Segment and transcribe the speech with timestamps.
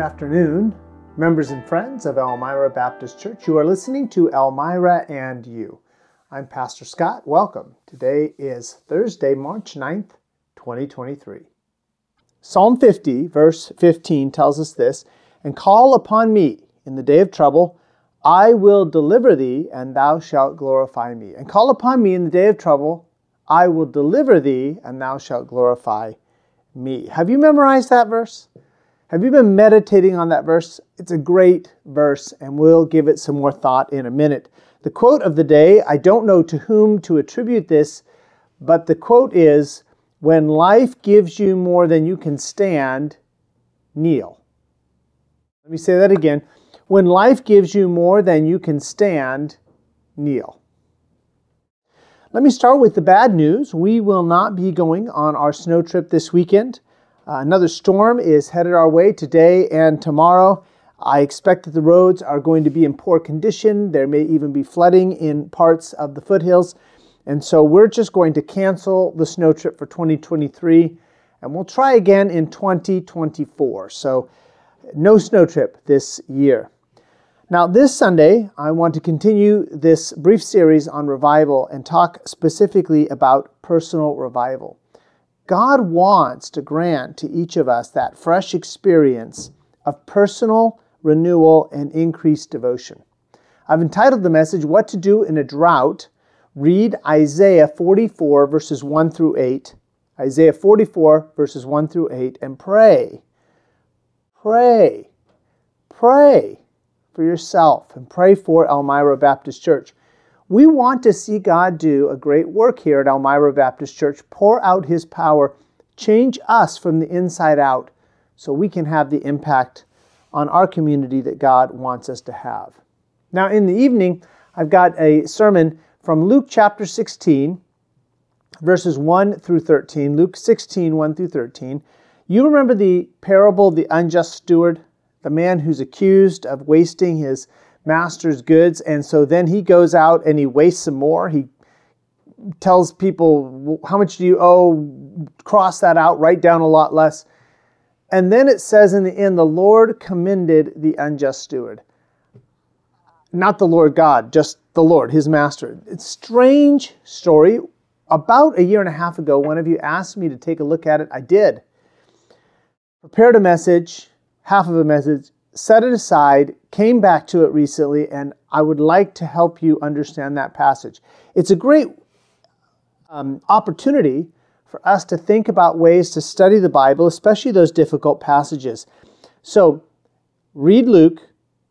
[0.00, 0.74] afternoon,
[1.18, 3.46] members and friends of Elmira Baptist Church.
[3.46, 5.78] You are listening to Elmira and You.
[6.30, 7.28] I'm Pastor Scott.
[7.28, 7.74] Welcome.
[7.84, 10.12] Today is Thursday, March 9th,
[10.56, 11.40] 2023.
[12.40, 15.04] Psalm 50, verse 15 tells us this
[15.44, 17.78] And call upon me in the day of trouble.
[18.24, 21.34] I will deliver thee, and thou shalt glorify me.
[21.34, 23.06] And call upon me in the day of trouble.
[23.48, 26.14] I will deliver thee, and thou shalt glorify
[26.74, 27.06] me.
[27.08, 28.48] Have you memorized that verse?
[29.10, 30.78] Have you been meditating on that verse?
[30.96, 34.48] It's a great verse, and we'll give it some more thought in a minute.
[34.82, 38.04] The quote of the day, I don't know to whom to attribute this,
[38.60, 39.82] but the quote is
[40.20, 43.16] When life gives you more than you can stand,
[43.96, 44.44] kneel.
[45.64, 46.42] Let me say that again.
[46.86, 49.56] When life gives you more than you can stand,
[50.16, 50.60] kneel.
[52.32, 53.74] Let me start with the bad news.
[53.74, 56.78] We will not be going on our snow trip this weekend.
[57.28, 60.64] Uh, another storm is headed our way today and tomorrow.
[61.00, 63.92] I expect that the roads are going to be in poor condition.
[63.92, 66.74] There may even be flooding in parts of the foothills.
[67.26, 70.98] And so we're just going to cancel the snow trip for 2023
[71.42, 73.90] and we'll try again in 2024.
[73.90, 74.28] So
[74.94, 76.70] no snow trip this year.
[77.52, 83.08] Now, this Sunday, I want to continue this brief series on revival and talk specifically
[83.08, 84.79] about personal revival.
[85.50, 89.50] God wants to grant to each of us that fresh experience
[89.84, 93.02] of personal renewal and increased devotion.
[93.66, 96.06] I've entitled the message, What to Do in a Drought.
[96.54, 99.74] Read Isaiah 44, verses 1 through 8.
[100.20, 103.20] Isaiah 44, verses 1 through 8, and pray.
[104.40, 105.10] Pray.
[105.88, 106.60] Pray
[107.12, 109.94] for yourself and pray for Elmira Baptist Church.
[110.50, 114.60] We want to see God do a great work here at Elmira Baptist Church, pour
[114.64, 115.54] out His power,
[115.96, 117.92] change us from the inside out
[118.34, 119.84] so we can have the impact
[120.32, 122.72] on our community that God wants us to have.
[123.30, 124.24] Now, in the evening,
[124.56, 127.60] I've got a sermon from Luke chapter 16,
[128.60, 130.16] verses 1 through 13.
[130.16, 131.80] Luke 16, 1 through 13.
[132.26, 134.80] You remember the parable of the unjust steward,
[135.22, 137.46] the man who's accused of wasting his
[137.84, 138.80] master's goods.
[138.82, 141.28] And so then he goes out and he wastes some more.
[141.28, 141.46] He
[142.60, 145.26] tells people, How much do you owe?
[145.44, 147.24] Cross that out, write down a lot less.
[148.12, 151.80] And then it says in the end, the Lord commended the unjust steward.
[153.32, 155.78] Not the Lord God, just the Lord, his master.
[155.86, 157.60] It's a strange story.
[158.08, 160.64] About a year and a half ago, one of you asked me to take a
[160.64, 161.08] look at it.
[161.12, 161.62] I did.
[163.00, 164.08] Prepared a message,
[164.42, 168.80] half of a message, set it aside, came back to it recently, and I would
[168.80, 171.00] like to help you understand that passage.
[171.34, 171.88] It's a great
[173.08, 174.28] um, opportunity
[174.66, 178.86] for us to think about ways to study the Bible, especially those difficult passages.
[179.42, 179.82] So,
[180.54, 181.20] read Luke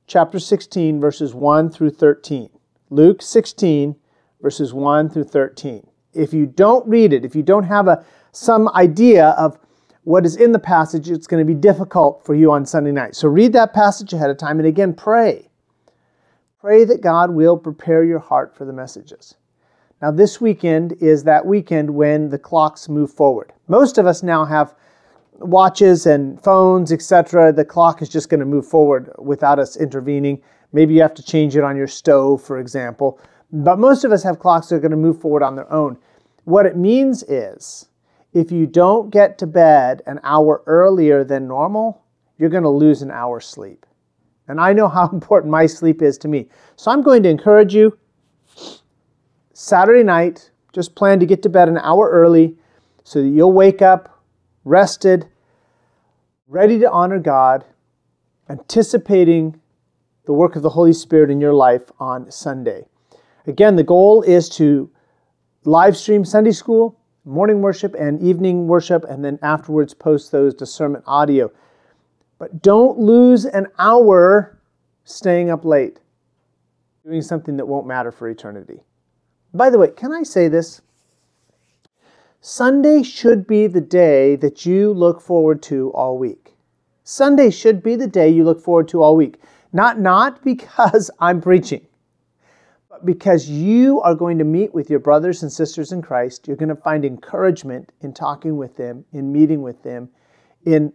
[0.07, 2.49] chapter 16, verses 1 through 13.
[2.89, 3.95] Luke 16,
[4.41, 5.87] verses 1 through 13.
[6.13, 9.57] If you don't read it, if you don't have a, some idea of
[10.03, 13.15] what is in the passage, it's going to be difficult for you on Sunday night.
[13.15, 15.49] So read that passage ahead of time and again pray.
[16.59, 19.35] Pray that God will prepare your heart for the messages.
[20.01, 23.51] Now, this weekend is that weekend when the clocks move forward.
[23.67, 24.73] Most of us now have
[25.39, 27.51] watches and phones, etc.
[27.51, 30.41] The clock is just going to move forward without us intervening.
[30.71, 33.19] Maybe you have to change it on your stove, for example.
[33.51, 35.97] But most of us have clocks that are going to move forward on their own.
[36.45, 37.88] What it means is
[38.33, 42.03] if you don't get to bed an hour earlier than normal,
[42.37, 43.85] you're going to lose an hour's sleep.
[44.47, 46.47] And I know how important my sleep is to me.
[46.75, 47.97] So I'm going to encourage you
[49.53, 52.55] Saturday night, just plan to get to bed an hour early
[53.03, 54.19] so that you'll wake up
[54.63, 55.27] rested,
[56.47, 57.65] ready to honor God,
[58.49, 59.59] anticipating
[60.25, 62.85] the work of the Holy Spirit in your life on Sunday.
[63.47, 64.91] Again, the goal is to
[65.63, 66.98] live stream Sunday school
[67.29, 71.51] morning worship and evening worship, and then afterwards post those to SermonAudio.
[72.39, 74.57] But don't lose an hour
[75.03, 75.99] staying up late,
[77.05, 78.81] doing something that won't matter for eternity.
[79.53, 80.81] By the way, can I say this?
[82.41, 86.55] Sunday should be the day that you look forward to all week.
[87.03, 89.39] Sunday should be the day you look forward to all week.
[89.73, 91.85] Not not because I'm preaching
[93.05, 96.47] because you are going to meet with your brothers and sisters in Christ.
[96.47, 100.09] You're going to find encouragement in talking with them, in meeting with them,
[100.65, 100.93] in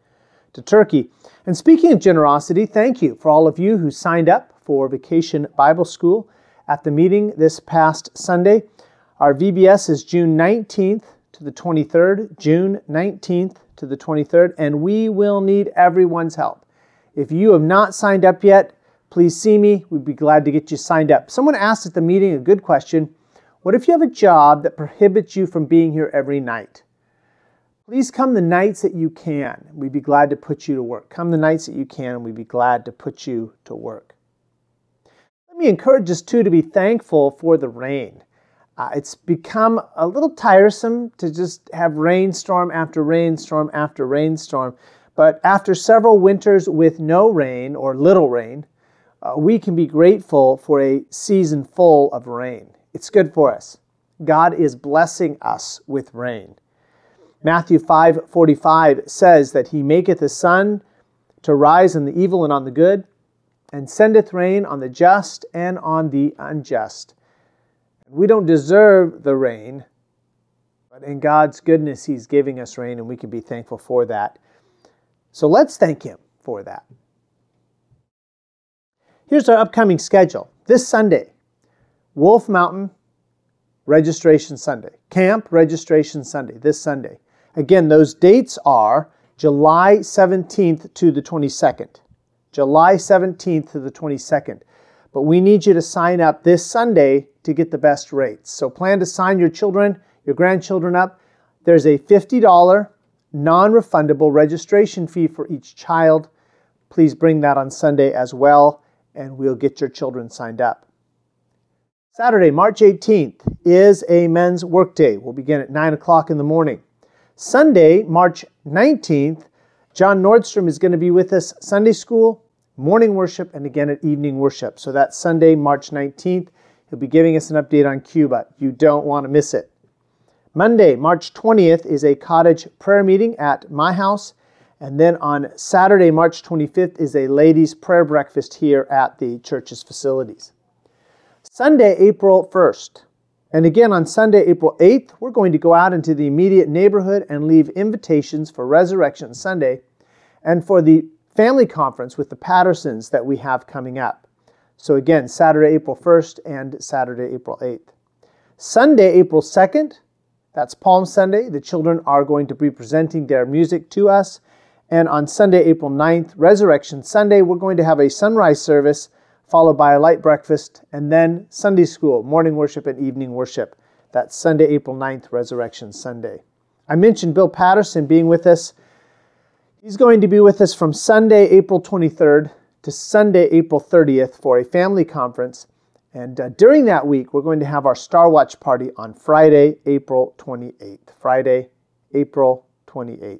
[0.54, 1.10] to Turkey.
[1.46, 5.46] And speaking of generosity, thank you for all of you who signed up for Vacation
[5.58, 6.30] Bible School
[6.70, 8.64] at the meeting this past Sunday.
[9.20, 11.04] Our VBS is June 19th
[11.34, 16.66] to the 23rd, June 19th to the 23rd, and we will need everyone's help.
[17.14, 18.74] If you have not signed up yet,
[19.10, 19.84] please see me.
[19.90, 21.30] We'd be glad to get you signed up.
[21.30, 23.14] Someone asked at the meeting a good question
[23.68, 26.84] What if you have a job that prohibits you from being here every night?
[27.86, 29.68] Please come the nights that you can.
[29.74, 31.10] We'd be glad to put you to work.
[31.10, 34.16] Come the nights that you can, and we'd be glad to put you to work.
[35.50, 38.24] Let me encourage us too to be thankful for the rain.
[38.78, 44.78] Uh, it's become a little tiresome to just have rainstorm after rainstorm after rainstorm.
[45.14, 48.66] But after several winters with no rain or little rain,
[49.22, 52.70] uh, we can be grateful for a season full of rain.
[52.98, 53.78] It's good for us.
[54.26, 56.56] God is blessing us with rain.
[57.44, 60.82] Matthew 5:45 says that he maketh the sun
[61.44, 63.06] to rise on the evil and on the good,
[63.72, 67.14] and sendeth rain on the just and on the unjust.
[68.10, 69.86] We don't deserve the rain,
[70.90, 74.40] but in God's goodness, He's giving us rain, and we can be thankful for that.
[75.32, 76.84] So let's thank Him for that.
[79.28, 80.50] Here's our upcoming schedule.
[80.66, 81.34] This Sunday,
[82.18, 82.90] Wolf Mountain
[83.86, 87.20] Registration Sunday, Camp Registration Sunday, this Sunday.
[87.56, 92.00] Again, those dates are July 17th to the 22nd.
[92.52, 94.62] July 17th to the 22nd.
[95.14, 98.52] But we need you to sign up this Sunday to get the best rates.
[98.52, 101.20] So plan to sign your children, your grandchildren up.
[101.66, 102.90] There's a $50
[103.32, 106.30] non refundable registration fee for each child.
[106.90, 108.82] Please bring that on Sunday as well,
[109.14, 110.87] and we'll get your children signed up.
[112.18, 115.18] Saturday, March 18th, is a men's workday.
[115.18, 116.82] We'll begin at 9 o'clock in the morning.
[117.36, 119.44] Sunday, March 19th,
[119.94, 122.44] John Nordstrom is going to be with us Sunday school,
[122.76, 124.80] morning worship, and again at evening worship.
[124.80, 126.48] So that's Sunday, March 19th.
[126.90, 128.48] He'll be giving us an update on Cuba.
[128.58, 129.70] You don't want to miss it.
[130.56, 134.34] Monday, March 20th, is a cottage prayer meeting at my house.
[134.80, 139.84] And then on Saturday, March 25th, is a ladies' prayer breakfast here at the church's
[139.84, 140.54] facilities.
[141.58, 143.02] Sunday, April 1st.
[143.52, 147.26] And again on Sunday, April 8th, we're going to go out into the immediate neighborhood
[147.30, 149.82] and leave invitations for Resurrection Sunday
[150.44, 151.04] and for the
[151.36, 154.28] family conference with the Pattersons that we have coming up.
[154.78, 157.90] So again, Saturday, April 1st and Saturday, April 8th.
[158.58, 159.94] Sunday, April 2nd,
[160.54, 161.50] that's Palm Sunday.
[161.50, 164.42] The children are going to be presenting their music to us.
[164.92, 169.10] And on Sunday, April 9th, Resurrection Sunday, we're going to have a sunrise service
[169.48, 173.76] followed by a light breakfast and then Sunday school, morning worship and evening worship.
[174.12, 176.44] That's Sunday, April 9th, Resurrection Sunday.
[176.88, 178.74] I mentioned Bill Patterson being with us.
[179.82, 182.52] He's going to be with us from Sunday, April 23rd
[182.82, 185.68] to Sunday, April 30th for a family conference.
[186.14, 189.78] And uh, during that week, we're going to have our Star Watch party on Friday,
[189.86, 191.00] April 28th.
[191.20, 191.70] Friday,
[192.14, 193.40] April 28th.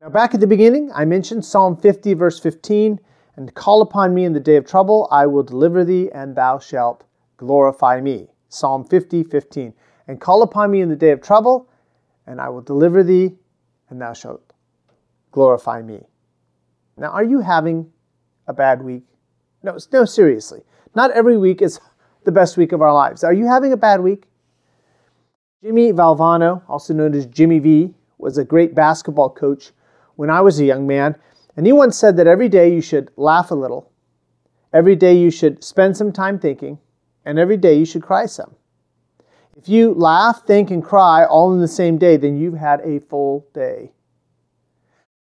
[0.00, 3.00] Now, back at the beginning, I mentioned Psalm 50, verse 15,
[3.36, 6.58] and call upon me in the day of trouble, I will deliver thee, and thou
[6.58, 7.04] shalt
[7.36, 8.28] glorify me.
[8.48, 9.74] Psalm 50, 15.
[10.06, 11.68] And call upon me in the day of trouble,
[12.26, 13.34] and I will deliver thee,
[13.90, 14.52] and thou shalt
[15.32, 16.00] glorify me.
[16.96, 17.90] Now, are you having
[18.46, 19.02] a bad week?
[19.62, 20.62] No, no, seriously.
[20.94, 21.80] Not every week is
[22.24, 23.24] the best week of our lives.
[23.24, 24.26] Are you having a bad week?
[25.62, 29.72] Jimmy Valvano, also known as Jimmy V, was a great basketball coach
[30.16, 31.16] when I was a young man.
[31.56, 33.92] And he once said that every day you should laugh a little,
[34.72, 36.78] every day you should spend some time thinking,
[37.24, 38.56] and every day you should cry some.
[39.56, 42.98] If you laugh, think, and cry all in the same day, then you've had a
[42.98, 43.92] full day.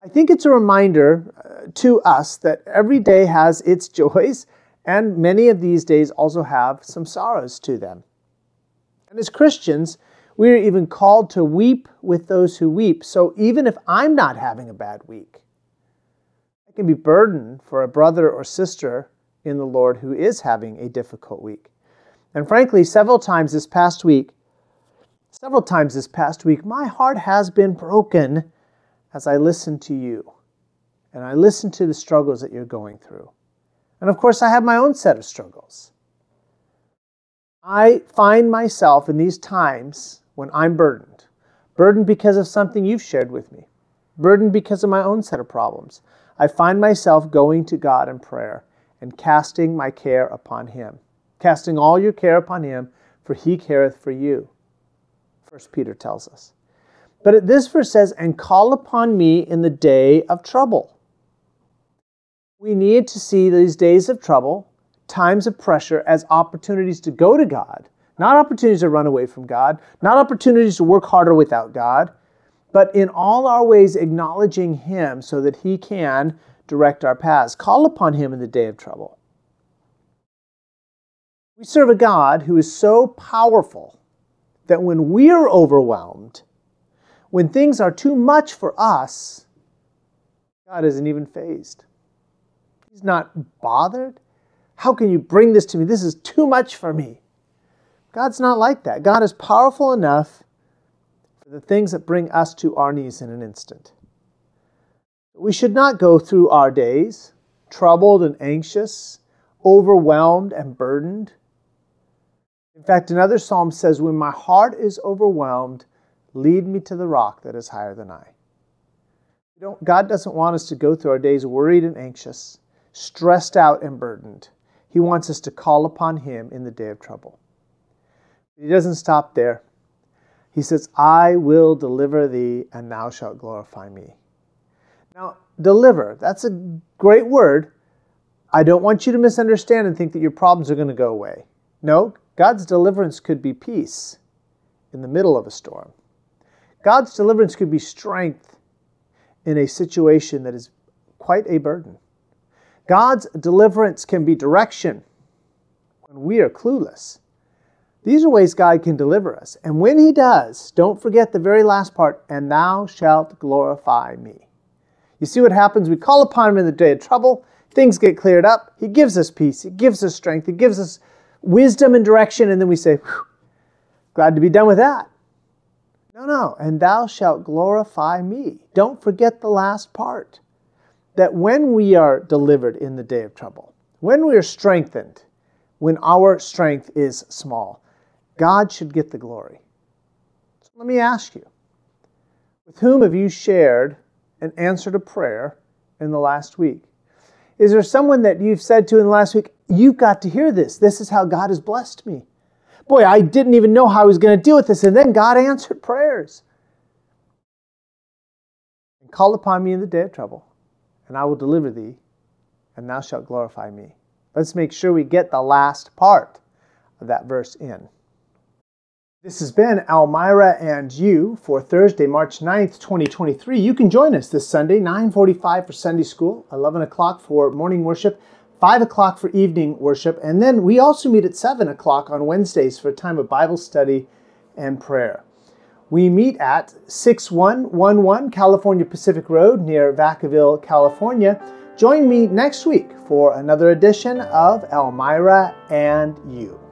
[0.03, 4.46] I think it's a reminder uh, to us that every day has its joys,
[4.86, 8.03] and many of these days also have some sorrows to them.
[9.10, 9.98] And as Christians,
[10.36, 13.03] we are even called to weep with those who weep.
[13.03, 15.41] So even if I'm not having a bad week,
[16.77, 19.10] can be burdened for a brother or sister
[19.43, 21.72] in the Lord who is having a difficult week.
[22.36, 24.29] And frankly, several times this past week,
[25.31, 28.51] several times this past week, my heart has been broken
[29.15, 30.31] as I listen to you
[31.13, 33.31] and I listen to the struggles that you're going through.
[34.00, 35.93] And of course, I have my own set of struggles.
[37.63, 41.25] I find myself in these times when I'm burdened,
[41.75, 43.65] burdened because of something you've shared with me,
[44.15, 46.03] burdened because of my own set of problems.
[46.39, 48.63] I find myself going to God in prayer
[49.01, 51.00] and casting my care upon Him,
[51.39, 52.89] casting all your care upon Him,
[53.24, 54.50] for He careth for you.
[55.46, 56.53] First Peter tells us.
[57.24, 60.98] But this verse says, and call upon me in the day of trouble.
[62.60, 64.67] We need to see these days of trouble
[65.08, 67.89] times of pressure as opportunities to go to God,
[68.20, 72.12] not opportunities to run away from God, not opportunities to work harder without God,
[72.71, 77.55] but in all our ways acknowledging Him so that He can direct our paths.
[77.55, 79.17] Call upon Him in the day of trouble.
[81.57, 84.00] We serve a God who is so powerful
[84.67, 86.43] that when we're overwhelmed,
[87.29, 89.45] when things are too much for us,
[90.67, 91.86] God isn't even fazed.
[92.91, 94.19] He's not bothered.
[94.75, 95.86] How can you bring this to me?
[95.86, 97.21] This is too much for me.
[98.12, 99.03] God's not like that.
[99.03, 100.43] God is powerful enough
[101.49, 103.93] the things that bring us to our knees in an instant.
[105.33, 107.33] We should not go through our days
[107.69, 109.19] troubled and anxious,
[109.65, 111.33] overwhelmed and burdened.
[112.75, 115.85] In fact, another psalm says, When my heart is overwhelmed,
[116.33, 118.27] lead me to the rock that is higher than I.
[119.83, 122.59] God doesn't want us to go through our days worried and anxious,
[122.93, 124.49] stressed out and burdened.
[124.87, 127.39] He wants us to call upon Him in the day of trouble.
[128.55, 129.63] He doesn't stop there.
[130.57, 134.15] He says, I will deliver thee, and thou shalt glorify me.
[135.13, 137.73] Now, deliver, that's a great word.
[138.51, 141.09] I don't want you to misunderstand and think that your problems are going to go
[141.09, 141.45] away.
[141.83, 144.17] No, God's deliverance could be peace
[144.93, 145.91] in the middle of a storm.
[146.83, 148.57] God's deliverance could be strength
[149.45, 150.71] in a situation that is
[151.19, 151.99] quite a burden.
[152.89, 155.03] God's deliverance can be direction
[156.01, 157.19] when we are clueless.
[158.07, 159.57] These are ways God can deliver us.
[159.65, 164.47] And when He does, don't forget the very last part, and thou shalt glorify me.
[165.19, 165.89] You see what happens?
[165.89, 169.17] We call upon Him in the day of trouble, things get cleared up, He gives
[169.17, 171.01] us peace, He gives us strength, He gives us
[171.41, 172.99] wisdom and direction, and then we say,
[174.13, 175.09] glad to be done with that.
[176.15, 178.59] No, no, and thou shalt glorify me.
[178.73, 180.39] Don't forget the last part
[181.15, 185.23] that when we are delivered in the day of trouble, when we are strengthened,
[185.79, 187.83] when our strength is small,
[188.38, 189.60] God should get the glory.
[190.62, 191.46] So let me ask you
[192.65, 193.98] with whom have you shared
[194.41, 195.58] an answer to prayer
[196.00, 196.82] in the last week?
[197.58, 200.51] Is there someone that you've said to in the last week, You've got to hear
[200.51, 200.77] this.
[200.77, 202.24] This is how God has blessed me.
[202.88, 204.86] Boy, I didn't even know how I was going to deal with this.
[204.86, 206.44] And then God answered prayers.
[209.01, 210.48] And call upon me in the day of trouble
[211.08, 211.96] and I will deliver thee,
[212.75, 213.96] and thou shalt glorify me.
[214.36, 216.39] Let's make sure we get the last part
[217.01, 217.88] of that verse in.
[219.24, 223.59] This has been Elmira and you for Thursday, March 9th, 2023.
[223.59, 228.21] You can join us this Sunday, 9.45 for Sunday school, 11 o'clock for morning worship,
[228.62, 232.77] 5 o'clock for evening worship, and then we also meet at 7 o'clock on Wednesdays
[232.77, 234.05] for a time of Bible study
[234.55, 235.24] and prayer.
[235.89, 241.41] We meet at 6111 California Pacific Road near Vacaville, California.
[241.75, 246.66] Join me next week for another edition of Elmira and You.